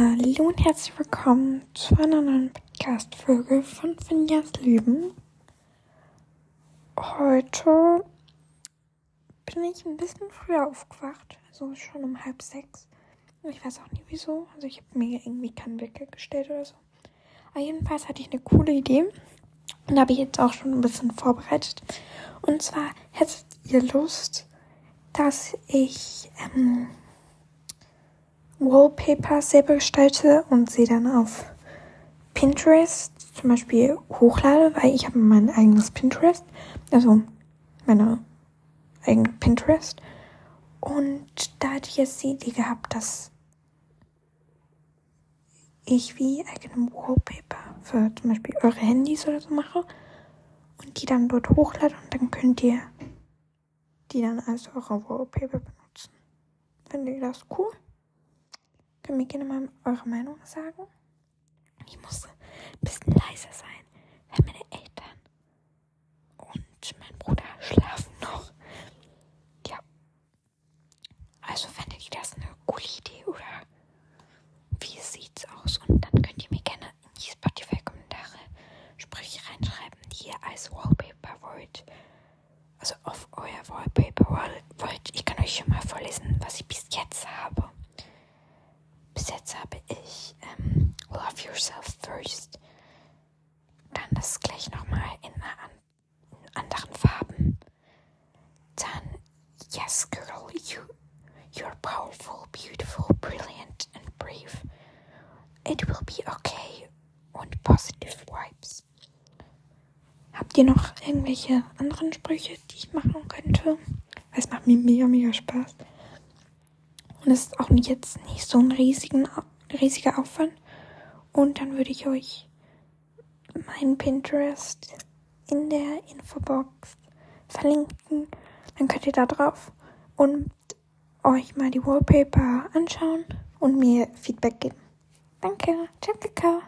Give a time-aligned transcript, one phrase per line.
[0.00, 5.10] Hallo und herzlich willkommen zu einer neuen Podcast-Folge von Finjas Leben.
[6.96, 8.04] Heute
[9.44, 12.86] bin ich ein bisschen früher aufgewacht, also schon um halb sechs.
[13.42, 16.74] Ich weiß auch nicht wieso, also ich habe mir irgendwie keinen Wecker gestellt oder so.
[17.50, 19.04] Aber jedenfalls hatte ich eine coole Idee
[19.88, 21.82] und habe ich jetzt auch schon ein bisschen vorbereitet.
[22.42, 24.46] Und zwar hättet ihr Lust,
[25.12, 26.86] dass ich ähm,
[28.58, 31.44] Wallpaper selber gestalte und sie dann auf
[32.34, 36.44] Pinterest zum Beispiel hochlade, weil ich habe mein eigenes Pinterest,
[36.90, 37.22] also
[37.86, 38.18] meine
[39.06, 40.00] eigene Pinterest.
[40.80, 41.26] Und
[41.58, 43.30] da hatte ich jetzt die Idee gehabt, dass
[45.84, 49.84] ich wie eigene Wallpaper für zum Beispiel eure Handys oder so mache
[50.78, 52.80] und die dann dort hochlade und dann könnt ihr
[54.12, 56.12] die dann als eure Wallpaper benutzen.
[56.88, 57.70] Findet ihr das cool?
[59.08, 60.82] Könnt mir gerne mal eure Meinung sagen.
[61.86, 62.30] Ich muss ein
[62.82, 63.82] bisschen leiser sein,
[64.28, 65.18] weil meine Eltern
[66.36, 68.52] und mein Bruder schlafen noch.
[69.66, 69.78] Ja.
[71.40, 73.62] Also findet ihr das eine coole Idee oder
[74.78, 75.78] wie sieht's aus?
[75.88, 78.40] Und dann könnt ihr mir gerne in die Spotify-Kommentare
[78.98, 81.82] Sprüche reinschreiben, die ihr als Wallpaper wollt.
[82.78, 84.28] Also auf euer Wallpaper
[84.76, 85.14] wollt.
[85.14, 87.70] Ich kann euch schon mal vorlesen, was ich bis jetzt habe
[89.18, 92.60] bis jetzt habe ich ähm, Love Yourself First.
[93.92, 97.58] Dann das gleich nochmal in, in anderen Farben.
[98.76, 99.20] Dann
[99.72, 100.80] Yes Girl, you,
[101.52, 104.64] you're powerful, beautiful, brilliant and brave.
[105.64, 106.88] It will be okay.
[107.32, 108.84] Und Positive Vibes.
[110.32, 113.76] Habt ihr noch irgendwelche anderen Sprüche, die ich machen könnte?
[114.32, 115.76] Es macht mir mega, mega Spaß.
[117.24, 119.28] Und es ist auch jetzt nicht so ein riesigen,
[119.80, 120.52] riesiger Aufwand.
[121.32, 122.47] Und dann würde ich euch
[123.68, 124.94] meinen Pinterest
[125.50, 126.96] in der Infobox
[127.48, 128.28] verlinken.
[128.78, 129.72] Dann könnt ihr da drauf
[130.16, 130.50] und
[131.24, 133.24] euch mal die Wallpaper anschauen
[133.58, 134.76] und mir Feedback geben.
[135.40, 135.88] Danke.
[136.00, 136.62] Ciao, Kakao.